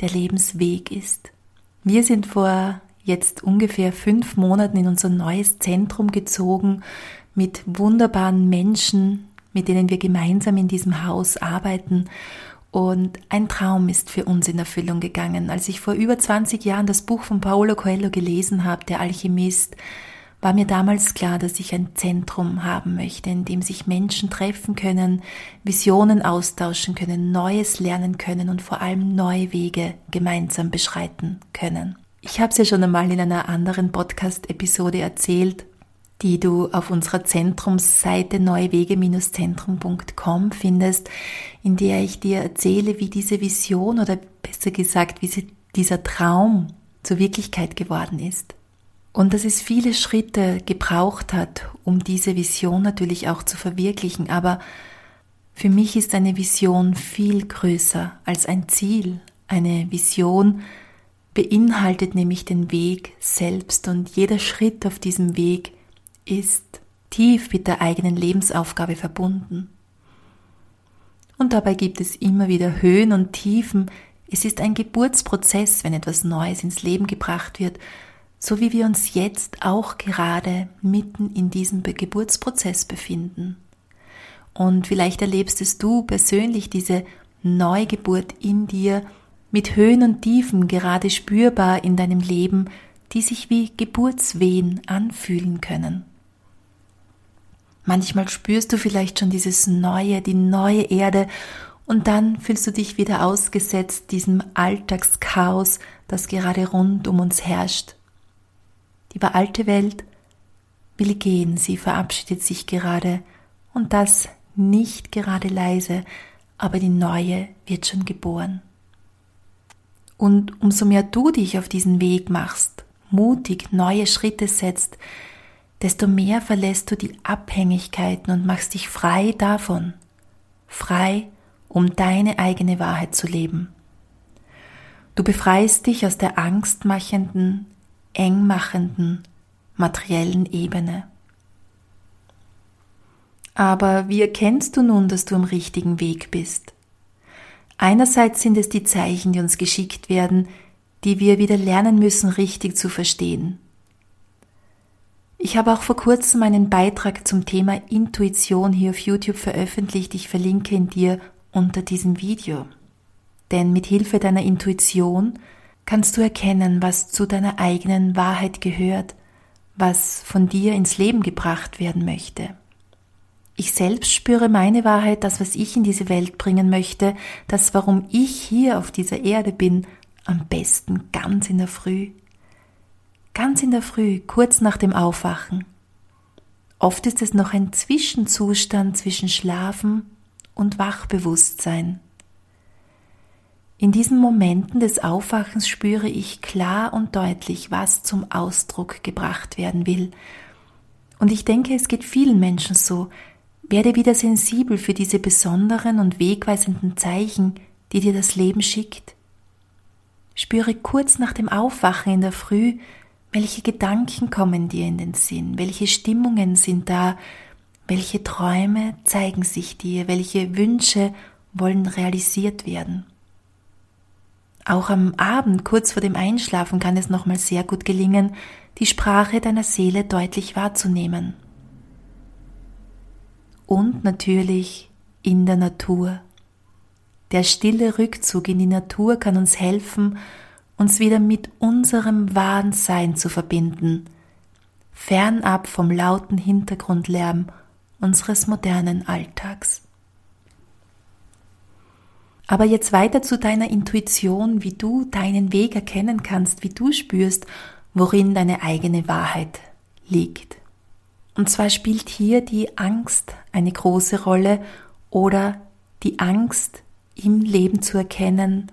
der 0.00 0.10
Lebensweg 0.10 0.92
ist. 0.92 1.32
Wir 1.82 2.04
sind 2.04 2.24
vor 2.26 2.80
jetzt 3.02 3.42
ungefähr 3.42 3.92
fünf 3.92 4.36
Monaten 4.36 4.76
in 4.76 4.86
unser 4.86 5.08
neues 5.08 5.58
Zentrum 5.58 6.12
gezogen 6.12 6.82
mit 7.34 7.62
wunderbaren 7.66 8.48
Menschen, 8.48 9.26
mit 9.52 9.66
denen 9.66 9.90
wir 9.90 9.98
gemeinsam 9.98 10.56
in 10.56 10.68
diesem 10.68 11.04
Haus 11.04 11.36
arbeiten. 11.38 12.04
Und 12.70 13.18
ein 13.28 13.48
Traum 13.48 13.88
ist 13.88 14.08
für 14.08 14.24
uns 14.24 14.46
in 14.46 14.58
Erfüllung 14.58 15.00
gegangen. 15.00 15.50
Als 15.50 15.68
ich 15.68 15.80
vor 15.80 15.94
über 15.94 16.16
20 16.16 16.64
Jahren 16.64 16.86
das 16.86 17.02
Buch 17.02 17.22
von 17.22 17.40
Paolo 17.40 17.74
Coelho 17.74 18.10
gelesen 18.10 18.62
habe, 18.62 18.84
Der 18.84 19.00
Alchemist, 19.00 19.76
war 20.46 20.54
mir 20.54 20.64
damals 20.64 21.14
klar, 21.14 21.40
dass 21.40 21.58
ich 21.58 21.74
ein 21.74 21.88
Zentrum 21.96 22.62
haben 22.62 22.94
möchte, 22.94 23.30
in 23.30 23.44
dem 23.44 23.62
sich 23.62 23.88
Menschen 23.88 24.30
treffen 24.30 24.76
können, 24.76 25.22
Visionen 25.64 26.22
austauschen 26.22 26.94
können, 26.94 27.32
Neues 27.32 27.80
lernen 27.80 28.16
können 28.16 28.48
und 28.48 28.62
vor 28.62 28.80
allem 28.80 29.16
neue 29.16 29.52
Wege 29.52 29.94
gemeinsam 30.12 30.70
beschreiten 30.70 31.40
können. 31.52 31.98
Ich 32.20 32.38
habe 32.38 32.52
es 32.52 32.58
ja 32.58 32.64
schon 32.64 32.84
einmal 32.84 33.10
in 33.10 33.18
einer 33.18 33.48
anderen 33.48 33.90
Podcast-Episode 33.90 35.00
erzählt, 35.00 35.66
die 36.22 36.38
du 36.38 36.70
auf 36.70 36.92
unserer 36.92 37.24
Zentrumsseite 37.24 38.38
neuewege-zentrum.com 38.38 40.52
findest, 40.52 41.10
in 41.64 41.74
der 41.74 42.04
ich 42.04 42.20
dir 42.20 42.38
erzähle, 42.38 43.00
wie 43.00 43.10
diese 43.10 43.40
Vision 43.40 43.98
oder 43.98 44.16
besser 44.42 44.70
gesagt, 44.70 45.22
wie 45.22 45.48
dieser 45.74 46.04
Traum 46.04 46.68
zur 47.02 47.18
Wirklichkeit 47.18 47.74
geworden 47.74 48.20
ist. 48.20 48.55
Und 49.16 49.32
dass 49.32 49.46
es 49.46 49.62
viele 49.62 49.94
Schritte 49.94 50.58
gebraucht 50.66 51.32
hat, 51.32 51.70
um 51.84 52.04
diese 52.04 52.36
Vision 52.36 52.82
natürlich 52.82 53.30
auch 53.30 53.42
zu 53.42 53.56
verwirklichen. 53.56 54.28
Aber 54.28 54.60
für 55.54 55.70
mich 55.70 55.96
ist 55.96 56.14
eine 56.14 56.36
Vision 56.36 56.94
viel 56.94 57.46
größer 57.46 58.12
als 58.26 58.44
ein 58.44 58.68
Ziel. 58.68 59.20
Eine 59.48 59.90
Vision 59.90 60.60
beinhaltet 61.32 62.14
nämlich 62.14 62.44
den 62.44 62.70
Weg 62.70 63.14
selbst 63.18 63.88
und 63.88 64.10
jeder 64.10 64.38
Schritt 64.38 64.84
auf 64.84 64.98
diesem 64.98 65.38
Weg 65.38 65.72
ist 66.26 66.82
tief 67.08 67.50
mit 67.54 67.68
der 67.68 67.80
eigenen 67.80 68.16
Lebensaufgabe 68.16 68.96
verbunden. 68.96 69.70
Und 71.38 71.54
dabei 71.54 71.72
gibt 71.72 72.02
es 72.02 72.16
immer 72.16 72.48
wieder 72.48 72.82
Höhen 72.82 73.12
und 73.12 73.32
Tiefen. 73.32 73.90
Es 74.30 74.44
ist 74.44 74.60
ein 74.60 74.74
Geburtsprozess, 74.74 75.84
wenn 75.84 75.94
etwas 75.94 76.22
Neues 76.22 76.62
ins 76.62 76.82
Leben 76.82 77.06
gebracht 77.06 77.60
wird, 77.60 77.78
so 78.38 78.60
wie 78.60 78.72
wir 78.72 78.86
uns 78.86 79.14
jetzt 79.14 79.64
auch 79.64 79.98
gerade 79.98 80.68
mitten 80.82 81.30
in 81.34 81.50
diesem 81.50 81.82
Geburtsprozess 81.82 82.84
befinden. 82.84 83.56
Und 84.54 84.86
vielleicht 84.86 85.20
erlebst 85.20 85.60
es 85.60 85.78
du 85.78 86.02
persönlich 86.02 86.70
diese 86.70 87.04
Neugeburt 87.42 88.34
in 88.40 88.66
dir 88.66 89.02
mit 89.50 89.76
Höhen 89.76 90.02
und 90.02 90.22
Tiefen 90.22 90.68
gerade 90.68 91.10
spürbar 91.10 91.84
in 91.84 91.96
deinem 91.96 92.20
Leben, 92.20 92.66
die 93.12 93.22
sich 93.22 93.50
wie 93.50 93.72
Geburtswehen 93.76 94.80
anfühlen 94.86 95.60
können. 95.60 96.04
Manchmal 97.84 98.28
spürst 98.28 98.72
du 98.72 98.78
vielleicht 98.78 99.20
schon 99.20 99.30
dieses 99.30 99.66
Neue, 99.66 100.20
die 100.20 100.34
neue 100.34 100.82
Erde, 100.82 101.28
und 101.86 102.08
dann 102.08 102.40
fühlst 102.40 102.66
du 102.66 102.72
dich 102.72 102.98
wieder 102.98 103.24
ausgesetzt 103.24 104.10
diesem 104.10 104.42
Alltagschaos, 104.54 105.78
das 106.08 106.26
gerade 106.26 106.70
rund 106.70 107.06
um 107.06 107.20
uns 107.20 107.46
herrscht. 107.46 107.95
Die 109.16 109.22
alte 109.22 109.66
Welt 109.66 110.04
will 110.98 111.14
gehen, 111.14 111.56
sie 111.56 111.78
verabschiedet 111.78 112.42
sich 112.42 112.66
gerade, 112.66 113.22
und 113.72 113.94
das 113.94 114.28
nicht 114.56 115.10
gerade 115.10 115.48
leise, 115.48 116.04
aber 116.58 116.78
die 116.78 116.90
neue 116.90 117.48
wird 117.64 117.86
schon 117.86 118.04
geboren. 118.04 118.60
Und 120.18 120.60
umso 120.60 120.84
mehr 120.84 121.02
du 121.02 121.30
dich 121.30 121.58
auf 121.58 121.66
diesen 121.66 121.98
Weg 121.98 122.28
machst, 122.28 122.84
mutig 123.10 123.72
neue 123.72 124.06
Schritte 124.06 124.48
setzt, 124.48 124.98
desto 125.80 126.06
mehr 126.06 126.42
verlässt 126.42 126.90
du 126.90 126.96
die 126.96 127.16
Abhängigkeiten 127.22 128.30
und 128.30 128.44
machst 128.44 128.74
dich 128.74 128.86
frei 128.86 129.34
davon, 129.38 129.94
frei, 130.66 131.28
um 131.68 131.96
deine 131.96 132.38
eigene 132.38 132.78
Wahrheit 132.78 133.14
zu 133.14 133.26
leben. 133.26 133.68
Du 135.14 135.24
befreist 135.24 135.86
dich 135.86 136.04
aus 136.04 136.18
der 136.18 136.38
angstmachenden, 136.38 137.66
engmachenden, 138.16 139.22
materiellen 139.76 140.46
Ebene. 140.46 141.04
Aber 143.54 144.08
wie 144.08 144.20
erkennst 144.20 144.76
du 144.76 144.82
nun, 144.82 145.08
dass 145.08 145.24
du 145.24 145.34
am 145.34 145.44
richtigen 145.44 146.00
Weg 146.00 146.30
bist? 146.30 146.74
Einerseits 147.78 148.42
sind 148.42 148.56
es 148.56 148.68
die 148.68 148.84
Zeichen, 148.84 149.32
die 149.32 149.40
uns 149.40 149.58
geschickt 149.58 150.08
werden, 150.08 150.48
die 151.04 151.20
wir 151.20 151.38
wieder 151.38 151.56
lernen 151.56 151.98
müssen, 151.98 152.30
richtig 152.30 152.76
zu 152.76 152.88
verstehen. 152.88 153.58
Ich 155.38 155.56
habe 155.56 155.72
auch 155.72 155.82
vor 155.82 155.96
kurzem 155.96 156.42
einen 156.42 156.70
Beitrag 156.70 157.28
zum 157.28 157.44
Thema 157.44 157.80
Intuition 157.90 158.72
hier 158.72 158.90
auf 158.90 158.98
YouTube 158.98 159.36
veröffentlicht. 159.36 160.14
Ich 160.14 160.28
verlinke 160.28 160.74
ihn 160.74 160.88
dir 160.88 161.20
unter 161.52 161.82
diesem 161.82 162.20
Video. 162.20 162.66
Denn 163.50 163.72
mit 163.72 163.86
Hilfe 163.86 164.18
deiner 164.18 164.42
Intuition 164.42 165.38
kannst 165.86 166.16
du 166.16 166.20
erkennen, 166.20 166.82
was 166.82 167.08
zu 167.08 167.26
deiner 167.26 167.58
eigenen 167.58 168.16
Wahrheit 168.16 168.60
gehört, 168.60 169.14
was 169.76 170.22
von 170.22 170.48
dir 170.48 170.74
ins 170.74 170.98
Leben 170.98 171.22
gebracht 171.22 171.80
werden 171.80 172.04
möchte. 172.04 172.56
Ich 173.56 173.72
selbst 173.72 174.12
spüre 174.12 174.50
meine 174.50 174.84
Wahrheit, 174.84 175.24
das, 175.24 175.40
was 175.40 175.54
ich 175.54 175.76
in 175.76 175.82
diese 175.82 176.10
Welt 176.10 176.36
bringen 176.36 176.68
möchte, 176.68 177.14
das, 177.48 177.72
warum 177.72 178.06
ich 178.10 178.38
hier 178.38 178.78
auf 178.78 178.90
dieser 178.90 179.20
Erde 179.24 179.52
bin, 179.52 179.86
am 180.26 180.46
besten 180.46 181.10
ganz 181.12 181.48
in 181.48 181.58
der 181.58 181.68
Früh. 181.68 182.10
Ganz 183.32 183.62
in 183.62 183.70
der 183.70 183.82
Früh, 183.82 184.20
kurz 184.20 184.60
nach 184.60 184.76
dem 184.76 184.92
Aufwachen. 184.92 185.64
Oft 186.78 187.06
ist 187.06 187.22
es 187.22 187.32
noch 187.32 187.54
ein 187.54 187.72
Zwischenzustand 187.72 188.98
zwischen 188.98 189.28
Schlafen 189.28 190.10
und 190.54 190.78
Wachbewusstsein. 190.78 192.00
In 193.78 193.92
diesen 193.92 194.18
Momenten 194.18 194.80
des 194.80 195.04
Aufwachens 195.04 195.68
spüre 195.68 196.08
ich 196.08 196.40
klar 196.40 196.94
und 196.94 197.14
deutlich, 197.14 197.70
was 197.70 198.02
zum 198.02 198.30
Ausdruck 198.30 199.02
gebracht 199.02 199.58
werden 199.58 199.86
will. 199.86 200.12
Und 201.18 201.30
ich 201.30 201.44
denke, 201.44 201.74
es 201.74 201.86
geht 201.86 202.02
vielen 202.02 202.40
Menschen 202.40 202.74
so, 202.74 203.10
werde 203.68 203.94
wieder 203.94 204.14
sensibel 204.14 204.78
für 204.78 204.94
diese 204.94 205.18
besonderen 205.18 205.98
und 205.98 206.18
wegweisenden 206.18 206.96
Zeichen, 206.96 207.54
die 207.92 208.00
dir 208.00 208.14
das 208.14 208.34
Leben 208.34 208.62
schickt. 208.62 209.14
Spüre 210.34 210.74
kurz 210.74 211.18
nach 211.18 211.34
dem 211.34 211.50
Aufwachen 211.50 212.14
in 212.14 212.20
der 212.22 212.32
Früh, 212.32 212.78
welche 213.30 213.60
Gedanken 213.60 214.30
kommen 214.30 214.68
dir 214.68 214.86
in 214.86 214.96
den 214.96 215.12
Sinn, 215.12 215.58
welche 215.58 215.86
Stimmungen 215.86 216.56
sind 216.56 216.88
da, 216.88 217.18
welche 217.88 218.22
Träume 218.22 218.94
zeigen 219.04 219.42
sich 219.42 219.76
dir, 219.76 220.08
welche 220.08 220.56
Wünsche 220.56 221.12
wollen 221.52 221.86
realisiert 221.86 222.66
werden. 222.66 223.04
Auch 224.66 224.90
am 224.90 225.14
Abend, 225.16 225.64
kurz 225.64 225.92
vor 225.92 226.02
dem 226.02 226.16
Einschlafen, 226.16 226.80
kann 226.80 226.96
es 226.96 227.08
nochmal 227.08 227.38
sehr 227.38 227.64
gut 227.64 227.84
gelingen, 227.84 228.34
die 228.78 228.86
Sprache 228.86 229.40
deiner 229.40 229.62
Seele 229.62 230.04
deutlich 230.04 230.56
wahrzunehmen 230.56 231.34
und 233.66 234.04
natürlich 234.04 234.90
in 235.22 235.44
der 235.44 235.56
Natur. 235.56 236.20
Der 237.32 237.42
stille 237.42 237.98
Rückzug 237.98 238.48
in 238.48 238.58
die 238.58 238.66
Natur 238.66 239.16
kann 239.16 239.36
uns 239.36 239.58
helfen, 239.58 240.18
uns 240.76 241.00
wieder 241.00 241.18
mit 241.18 241.50
unserem 241.58 242.34
wahren 242.34 242.72
Sein 242.72 243.16
zu 243.16 243.28
verbinden, 243.28 244.04
fernab 244.92 245.66
vom 245.66 245.90
lauten 245.90 246.38
Hintergrundlärm 246.38 247.46
unseres 248.00 248.46
modernen 248.46 249.08
Alltags. 249.08 249.85
Aber 252.46 252.64
jetzt 252.64 252.92
weiter 252.92 253.22
zu 253.22 253.38
deiner 253.38 253.70
Intuition, 253.70 254.62
wie 254.62 254.72
du 254.72 255.04
deinen 255.04 255.52
Weg 255.52 255.74
erkennen 255.74 256.22
kannst, 256.22 256.62
wie 256.62 256.68
du 256.68 256.92
spürst, 256.92 257.46
worin 257.92 258.34
deine 258.34 258.62
eigene 258.62 259.08
Wahrheit 259.08 259.60
liegt. 260.08 260.56
Und 261.34 261.50
zwar 261.50 261.70
spielt 261.70 262.08
hier 262.08 262.40
die 262.40 262.78
Angst 262.78 263.34
eine 263.52 263.72
große 263.72 264.24
Rolle 264.24 264.60
oder 265.10 265.60
die 266.02 266.18
Angst 266.18 266.82
im 267.14 267.40
Leben 267.40 267.82
zu 267.82 267.98
erkennen 267.98 268.70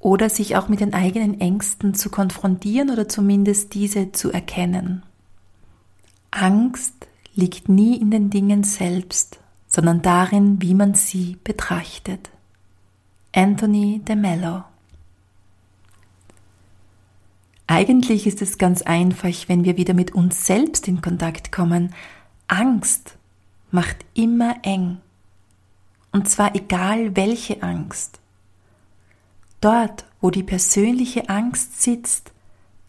oder 0.00 0.28
sich 0.28 0.56
auch 0.56 0.68
mit 0.68 0.80
den 0.80 0.94
eigenen 0.94 1.40
Ängsten 1.40 1.94
zu 1.94 2.10
konfrontieren 2.10 2.90
oder 2.90 3.08
zumindest 3.08 3.74
diese 3.74 4.12
zu 4.12 4.30
erkennen. 4.30 5.02
Angst 6.30 6.94
liegt 7.34 7.68
nie 7.68 7.96
in 7.96 8.10
den 8.10 8.30
Dingen 8.30 8.64
selbst, 8.64 9.38
sondern 9.66 10.02
darin, 10.02 10.60
wie 10.60 10.74
man 10.74 10.94
sie 10.94 11.36
betrachtet. 11.42 12.30
Anthony 13.38 14.00
de 14.00 14.16
Mello 14.16 14.64
eigentlich 17.68 18.26
ist 18.26 18.42
es 18.42 18.58
ganz 18.58 18.82
einfach, 18.82 19.28
wenn 19.46 19.62
wir 19.62 19.76
wieder 19.76 19.94
mit 19.94 20.12
uns 20.12 20.46
selbst 20.46 20.88
in 20.88 21.02
Kontakt 21.02 21.52
kommen. 21.52 21.94
Angst 22.48 23.16
macht 23.70 23.98
immer 24.14 24.56
eng. 24.62 24.98
Und 26.10 26.28
zwar 26.28 26.56
egal 26.56 27.14
welche 27.14 27.62
Angst. 27.62 28.18
Dort, 29.60 30.06
wo 30.22 30.30
die 30.30 30.42
persönliche 30.42 31.28
Angst 31.28 31.82
sitzt, 31.82 32.32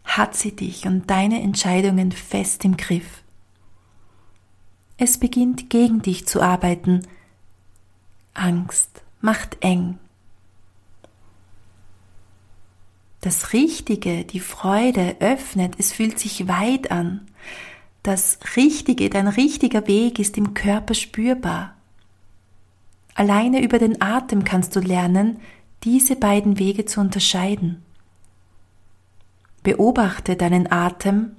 hat 0.06 0.36
sie 0.36 0.56
dich 0.56 0.88
und 0.88 1.10
deine 1.10 1.42
Entscheidungen 1.42 2.14
fest 2.14 2.64
im 2.64 2.78
Griff. 2.78 3.22
Es 4.98 5.20
beginnt 5.20 5.70
gegen 5.70 6.02
dich 6.02 6.26
zu 6.26 6.42
arbeiten. 6.42 7.06
Angst 8.34 9.04
macht 9.20 9.58
eng. 9.60 10.00
Das 13.22 13.52
Richtige, 13.52 14.24
die 14.24 14.40
Freude 14.40 15.18
öffnet, 15.20 15.76
es 15.78 15.92
fühlt 15.92 16.20
sich 16.20 16.48
weit 16.48 16.92
an. 16.92 17.28
Das 18.02 18.40
Richtige, 18.56 19.10
dein 19.10 19.28
richtiger 19.28 19.88
Weg 19.88 20.20
ist 20.20 20.38
im 20.38 20.54
Körper 20.54 20.94
spürbar. 20.94 21.76
Alleine 23.16 23.62
über 23.62 23.80
den 23.80 24.02
Atem 24.02 24.46
kannst 24.46 24.76
du 24.76 24.80
lernen, 24.80 25.42
diese 25.84 26.16
beiden 26.16 26.60
Wege 26.60 26.86
zu 26.86 27.02
unterscheiden. 27.02 27.84
Beobachte 29.64 30.38
deinen 30.38 30.72
Atem, 30.72 31.36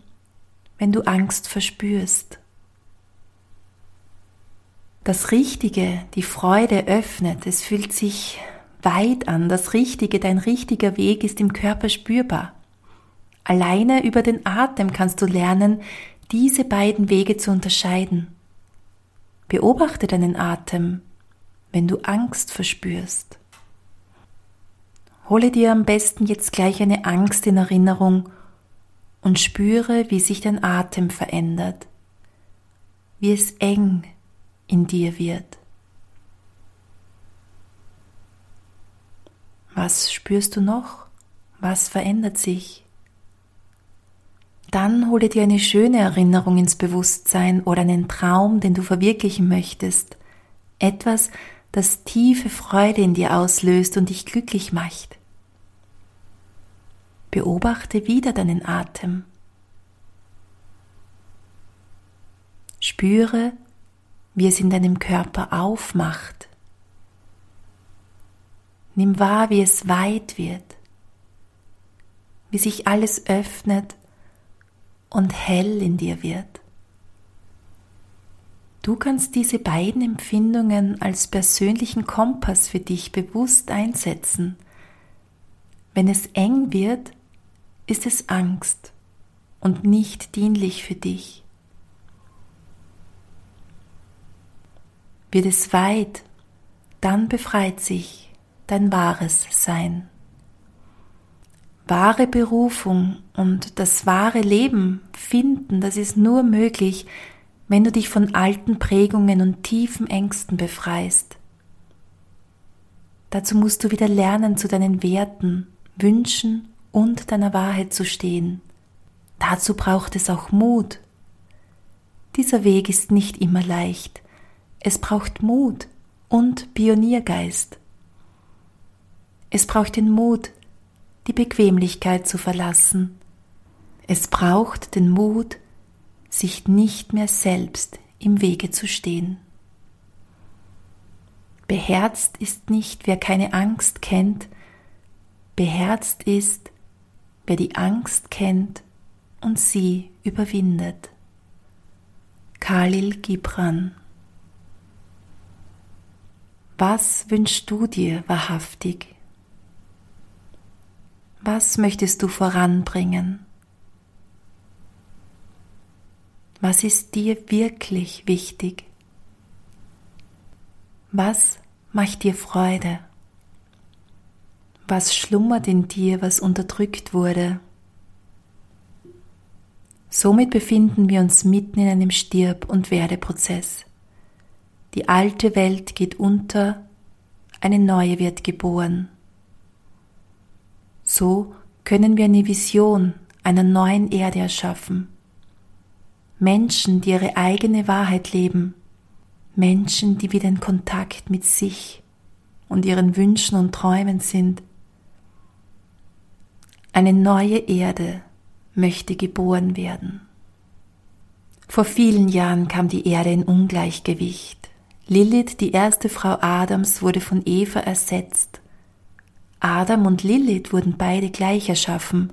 wenn 0.77 0.93
du 0.93 1.03
Angst 1.03 1.49
verspürst. 1.49 2.39
Das 5.05 5.33
Richtige, 5.33 6.05
die 6.15 6.23
Freude 6.23 6.87
öffnet, 6.87 7.47
es 7.47 7.63
fühlt 7.63 7.95
sich 7.95 8.39
weit 8.83 9.29
an, 9.29 9.49
das 9.49 9.75
Richtige, 9.75 10.19
dein 10.19 10.39
richtiger 10.39 10.97
Weg 10.97 11.25
ist 11.25 11.41
im 11.41 11.53
Körper 11.53 11.89
spürbar. 11.89 12.55
Alleine 13.45 14.05
über 14.05 14.23
den 14.23 14.47
Atem 14.47 14.93
kannst 14.93 15.23
du 15.23 15.27
lernen, 15.27 15.81
diese 16.33 16.65
beiden 16.65 17.09
Wege 17.09 17.37
zu 17.37 17.51
unterscheiden. 17.51 18.29
Beobachte 19.49 20.07
deinen 20.07 20.37
Atem, 20.37 21.03
wenn 21.73 21.89
du 21.89 21.99
Angst 22.03 22.53
verspürst. 22.53 23.39
Hole 25.29 25.51
dir 25.51 25.73
am 25.73 25.85
besten 25.85 26.27
jetzt 26.27 26.53
gleich 26.53 26.83
eine 26.83 27.05
Angst 27.05 27.47
in 27.47 27.57
Erinnerung 27.57 28.29
und 29.21 29.39
spüre, 29.39 30.11
wie 30.11 30.21
sich 30.21 30.41
dein 30.41 30.63
Atem 30.63 31.11
verändert, 31.11 31.87
wie 33.21 33.33
es 33.33 33.53
eng 33.59 34.05
in 34.67 34.87
dir 34.87 35.19
wird. 35.19 35.60
Was 39.75 40.13
spürst 40.13 40.57
du 40.57 40.61
noch? 40.61 41.07
Was 41.61 41.89
verändert 41.89 42.39
sich? 42.39 42.85
Dann 44.71 45.11
hole 45.11 45.29
dir 45.29 45.43
eine 45.43 45.59
schöne 45.59 45.99
Erinnerung 45.99 46.59
ins 46.59 46.77
Bewusstsein 46.77 47.63
oder 47.63 47.83
einen 47.83 48.09
Traum, 48.09 48.61
den 48.61 48.75
du 48.75 48.83
verwirklichen 48.83 49.49
möchtest. 49.49 50.17
Etwas, 50.79 51.31
das 51.73 52.05
tiefe 52.05 52.49
Freude 52.49 53.03
in 53.03 53.15
dir 53.15 53.37
auslöst 53.37 53.97
und 53.97 54.11
dich 54.11 54.27
glücklich 54.27 54.73
macht. 54.73 55.19
Beobachte 57.31 58.07
wieder 58.07 58.33
deinen 58.33 58.65
Atem. 58.65 59.25
Spüre, 62.81 63.53
wie 64.35 64.47
es 64.49 64.59
in 64.59 64.71
deinem 64.71 64.99
Körper 64.99 65.53
aufmacht. 65.53 66.40
Nimm 69.01 69.19
wahr, 69.19 69.49
wie 69.49 69.63
es 69.63 69.89
weit 69.89 70.37
wird, 70.37 70.77
wie 72.51 72.59
sich 72.59 72.87
alles 72.87 73.25
öffnet 73.29 73.97
und 75.09 75.31
hell 75.31 75.81
in 75.81 75.97
dir 75.97 76.23
wird. 76.23 76.61
Du 78.83 78.97
kannst 78.97 79.37
diese 79.37 79.59
beiden 79.59 80.03
Empfindungen 80.03 81.01
als 81.01 81.29
persönlichen 81.29 82.05
Kompass 82.05 82.69
für 82.69 82.79
dich 82.79 83.11
bewusst 83.11 83.71
einsetzen. 83.71 84.57
Wenn 85.95 86.07
es 86.07 86.27
eng 86.35 86.71
wird, 86.71 87.13
ist 87.87 88.05
es 88.05 88.29
Angst 88.29 88.93
und 89.61 89.83
nicht 89.83 90.37
dienlich 90.37 90.85
für 90.85 90.95
dich. 90.95 91.43
Wird 95.33 95.47
es 95.47 95.73
weit, 95.73 96.23
dann 97.01 97.31
befreit 97.31 97.81
sich 97.81 98.30
dein 98.71 98.93
wahres 98.93 99.47
Sein. 99.51 100.09
Wahre 101.89 102.29
Berufung 102.29 103.17
und 103.35 103.81
das 103.81 104.07
wahre 104.07 104.41
Leben 104.41 105.01
finden, 105.13 105.81
das 105.81 105.97
ist 105.97 106.17
nur 106.17 106.45
möglich, 106.45 107.07
wenn 107.67 107.83
du 107.83 107.91
dich 107.91 108.09
von 108.09 108.35
alten 108.35 108.79
Prägungen 108.79 109.41
und 109.41 109.65
tiefen 109.65 110.07
Ängsten 110.07 110.57
befreist. 110.57 111.37
Dazu 113.31 113.57
musst 113.57 113.83
du 113.83 113.91
wieder 113.91 114.09
lernen, 114.09 114.57
zu 114.57 114.69
deinen 114.69 115.03
Werten, 115.03 115.67
Wünschen 115.97 116.69
und 116.93 117.33
deiner 117.33 117.53
Wahrheit 117.53 117.93
zu 117.93 118.05
stehen. 118.05 118.61
Dazu 119.41 119.75
braucht 119.75 120.15
es 120.15 120.31
auch 120.31 120.53
Mut. 120.53 121.01
Dieser 122.37 122.63
Weg 122.63 122.89
ist 122.89 123.11
nicht 123.11 123.39
immer 123.39 123.63
leicht. 123.65 124.23
Es 124.79 124.99
braucht 124.99 125.43
Mut 125.43 125.89
und 126.29 126.73
Pioniergeist. 126.75 127.80
Es 129.51 129.67
braucht 129.67 129.97
den 129.97 130.11
Mut, 130.11 130.51
die 131.27 131.33
Bequemlichkeit 131.33 132.27
zu 132.27 132.39
verlassen. 132.39 133.19
Es 134.07 134.29
braucht 134.29 134.95
den 134.95 135.11
Mut, 135.11 135.59
sich 136.29 136.69
nicht 136.69 137.13
mehr 137.13 137.29
selbst 137.29 137.99
im 138.21 138.41
Wege 138.41 138.71
zu 138.71 138.87
stehen. 138.87 139.39
Beherzt 141.67 142.37
ist 142.39 142.71
nicht, 142.71 143.07
wer 143.07 143.17
keine 143.17 143.53
Angst 143.53 144.03
kennt, 144.03 144.49
beherzt 145.57 146.23
ist, 146.25 146.71
wer 147.47 147.57
die 147.57 147.75
Angst 147.75 148.31
kennt 148.31 148.83
und 149.41 149.59
sie 149.59 150.11
überwindet. 150.23 151.11
Khalil 152.61 153.17
Gibran 153.17 153.95
Was 156.79 157.31
wünschst 157.31 157.71
du 157.71 157.87
dir 157.87 158.25
wahrhaftig? 158.27 159.15
Was 161.43 161.79
möchtest 161.79 162.23
du 162.23 162.29
voranbringen? 162.29 163.47
Was 166.61 166.85
ist 166.85 167.15
dir 167.15 167.39
wirklich 167.51 168.27
wichtig? 168.27 168.85
Was 171.13 171.59
macht 171.93 172.25
dir 172.25 172.35
Freude? 172.35 173.01
Was 174.87 175.17
schlummert 175.17 175.67
in 175.67 175.89
dir, 175.89 176.21
was 176.21 176.41
unterdrückt 176.41 177.15
wurde? 177.15 177.61
Somit 180.11 180.51
befinden 180.51 181.09
wir 181.09 181.21
uns 181.21 181.45
mitten 181.45 181.81
in 181.81 181.89
einem 181.89 182.11
Stirb- 182.11 182.69
und 182.69 182.91
Werdeprozess. 182.91 183.87
Die 184.95 185.09
alte 185.09 185.55
Welt 185.57 185.95
geht 185.95 186.19
unter, 186.19 186.85
eine 187.61 187.79
neue 187.79 188.19
wird 188.19 188.45
geboren. 188.45 189.09
So 191.13 191.57
können 191.83 192.17
wir 192.17 192.27
eine 192.27 192.47
Vision 192.47 193.15
einer 193.43 193.65
neuen 193.65 194.13
Erde 194.13 194.39
erschaffen 194.39 195.09
Menschen, 196.39 197.01
die 197.01 197.11
ihre 197.11 197.37
eigene 197.37 197.89
Wahrheit 197.89 198.33
leben, 198.33 198.75
Menschen, 199.57 200.19
die 200.19 200.31
wieder 200.31 200.49
in 200.49 200.61
Kontakt 200.61 201.29
mit 201.31 201.45
sich 201.45 202.01
und 202.69 202.85
ihren 202.85 203.17
Wünschen 203.17 203.59
und 203.59 203.75
Träumen 203.75 204.21
sind. 204.21 204.63
Eine 206.93 207.13
neue 207.13 207.59
Erde 207.59 208.23
möchte 208.77 209.17
geboren 209.17 209.77
werden. 209.77 210.21
Vor 211.67 211.85
vielen 211.85 212.29
Jahren 212.29 212.69
kam 212.69 212.87
die 212.87 213.09
Erde 213.09 213.33
in 213.33 213.43
Ungleichgewicht. 213.43 214.71
Lilith, 215.09 215.57
die 215.59 215.73
erste 215.73 216.09
Frau 216.09 216.39
Adams, 216.41 217.03
wurde 217.03 217.21
von 217.21 217.43
Eva 217.47 217.81
ersetzt. 217.81 218.61
Adam 219.61 220.07
und 220.07 220.23
Lilith 220.23 220.73
wurden 220.73 220.97
beide 220.97 221.31
gleich 221.31 221.69
erschaffen. 221.69 222.33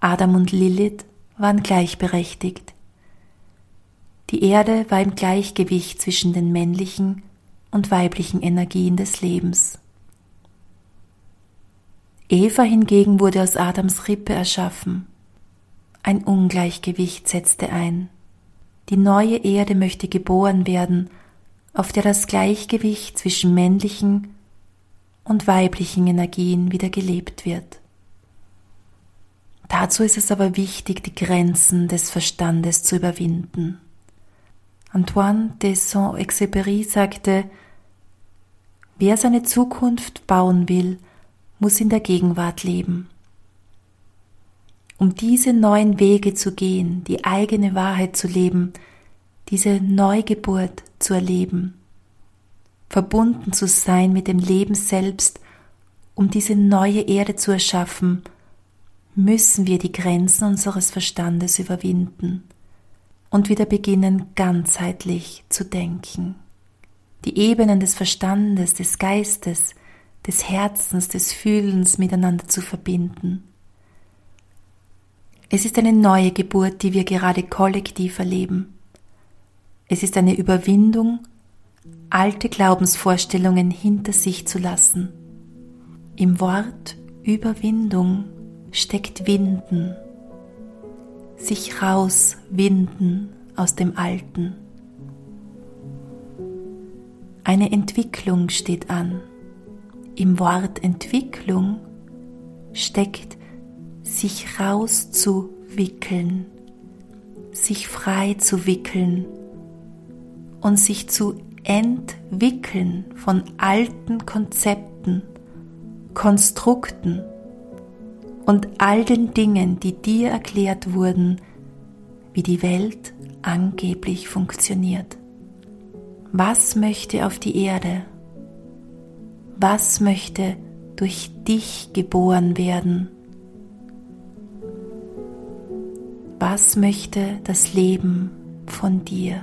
Adam 0.00 0.34
und 0.34 0.52
Lilith 0.52 1.04
waren 1.36 1.62
gleichberechtigt. 1.62 2.74
Die 4.30 4.42
Erde 4.42 4.86
war 4.88 5.00
im 5.02 5.14
Gleichgewicht 5.14 6.00
zwischen 6.00 6.32
den 6.32 6.50
männlichen 6.50 7.22
und 7.70 7.90
weiblichen 7.90 8.42
Energien 8.42 8.96
des 8.96 9.20
Lebens. 9.20 9.78
Eva 12.30 12.62
hingegen 12.62 13.20
wurde 13.20 13.42
aus 13.42 13.56
Adams 13.56 14.08
Rippe 14.08 14.32
erschaffen. 14.32 15.06
Ein 16.02 16.24
Ungleichgewicht 16.24 17.28
setzte 17.28 17.70
ein. 17.70 18.08
Die 18.88 18.96
neue 18.96 19.36
Erde 19.38 19.74
möchte 19.74 20.08
geboren 20.08 20.66
werden, 20.66 21.10
auf 21.74 21.92
der 21.92 22.02
das 22.02 22.26
Gleichgewicht 22.26 23.18
zwischen 23.18 23.54
männlichen 23.54 24.37
und 25.28 25.46
weiblichen 25.46 26.06
Energien 26.06 26.72
wieder 26.72 26.88
gelebt 26.88 27.44
wird. 27.44 27.80
Dazu 29.68 30.02
ist 30.02 30.16
es 30.16 30.32
aber 30.32 30.56
wichtig, 30.56 31.04
die 31.04 31.14
Grenzen 31.14 31.88
des 31.88 32.10
Verstandes 32.10 32.82
zu 32.82 32.96
überwinden. 32.96 33.78
Antoine 34.90 35.50
de 35.60 35.74
Saint-Exupéry 35.74 36.88
sagte, 36.88 37.44
wer 38.96 39.18
seine 39.18 39.42
Zukunft 39.42 40.26
bauen 40.26 40.68
will, 40.68 40.98
muss 41.58 41.80
in 41.80 41.90
der 41.90 42.00
Gegenwart 42.00 42.64
leben. 42.64 43.08
Um 44.96 45.14
diese 45.14 45.52
neuen 45.52 46.00
Wege 46.00 46.34
zu 46.34 46.54
gehen, 46.54 47.04
die 47.04 47.24
eigene 47.24 47.74
Wahrheit 47.74 48.16
zu 48.16 48.26
leben, 48.26 48.72
diese 49.50 49.80
Neugeburt 49.80 50.82
zu 50.98 51.14
erleben, 51.14 51.77
verbunden 52.88 53.52
zu 53.52 53.66
sein 53.66 54.12
mit 54.12 54.28
dem 54.28 54.38
Leben 54.38 54.74
selbst, 54.74 55.40
um 56.14 56.30
diese 56.30 56.56
neue 56.56 57.02
Erde 57.02 57.36
zu 57.36 57.52
erschaffen, 57.52 58.22
müssen 59.14 59.66
wir 59.66 59.78
die 59.78 59.92
Grenzen 59.92 60.44
unseres 60.44 60.90
Verstandes 60.90 61.58
überwinden 61.58 62.44
und 63.30 63.48
wieder 63.48 63.66
beginnen 63.66 64.26
ganzheitlich 64.34 65.44
zu 65.48 65.64
denken. 65.64 66.36
Die 67.24 67.36
Ebenen 67.36 67.80
des 67.80 67.94
Verstandes, 67.94 68.74
des 68.74 68.98
Geistes, 68.98 69.74
des 70.26 70.48
Herzens, 70.48 71.08
des 71.08 71.32
Fühlens 71.32 71.98
miteinander 71.98 72.46
zu 72.48 72.60
verbinden. 72.60 73.44
Es 75.50 75.64
ist 75.64 75.78
eine 75.78 75.92
neue 75.92 76.30
Geburt, 76.30 76.82
die 76.82 76.92
wir 76.92 77.04
gerade 77.04 77.42
kollektiv 77.42 78.18
erleben. 78.18 78.74
Es 79.88 80.02
ist 80.02 80.16
eine 80.16 80.36
Überwindung, 80.36 81.20
alte 82.10 82.48
Glaubensvorstellungen 82.48 83.70
hinter 83.70 84.12
sich 84.12 84.46
zu 84.46 84.58
lassen. 84.58 85.12
Im 86.16 86.40
Wort 86.40 86.96
Überwindung 87.22 88.24
steckt 88.72 89.26
Winden 89.26 89.94
sich 91.38 91.82
rauswinden 91.82 93.30
aus 93.56 93.74
dem 93.74 93.96
Alten. 93.96 94.54
Eine 97.44 97.72
Entwicklung 97.72 98.50
steht 98.50 98.90
an. 98.90 99.20
Im 100.16 100.38
Wort 100.38 100.82
Entwicklung 100.82 101.78
steckt 102.72 103.38
sich 104.02 104.60
rauszuwickeln, 104.60 106.46
sich 107.52 107.88
frei 107.88 108.34
zu 108.34 108.66
wickeln 108.66 109.24
und 110.60 110.78
sich 110.78 111.08
zu 111.08 111.36
entwickeln 111.68 113.04
von 113.14 113.44
alten 113.58 114.24
Konzepten, 114.24 115.22
Konstrukten 116.14 117.22
und 118.46 118.66
all 118.78 119.04
den 119.04 119.34
Dingen, 119.34 119.78
die 119.78 119.92
dir 119.92 120.30
erklärt 120.30 120.94
wurden, 120.94 121.42
wie 122.32 122.42
die 122.42 122.62
Welt 122.62 123.12
angeblich 123.42 124.28
funktioniert. 124.28 125.18
Was 126.32 126.74
möchte 126.74 127.26
auf 127.26 127.38
die 127.38 127.62
Erde? 127.62 128.02
Was 129.60 130.00
möchte 130.00 130.56
durch 130.96 131.30
dich 131.46 131.90
geboren 131.92 132.56
werden? 132.56 133.10
Was 136.38 136.76
möchte 136.76 137.40
das 137.44 137.74
Leben 137.74 138.30
von 138.66 139.04
dir? 139.04 139.42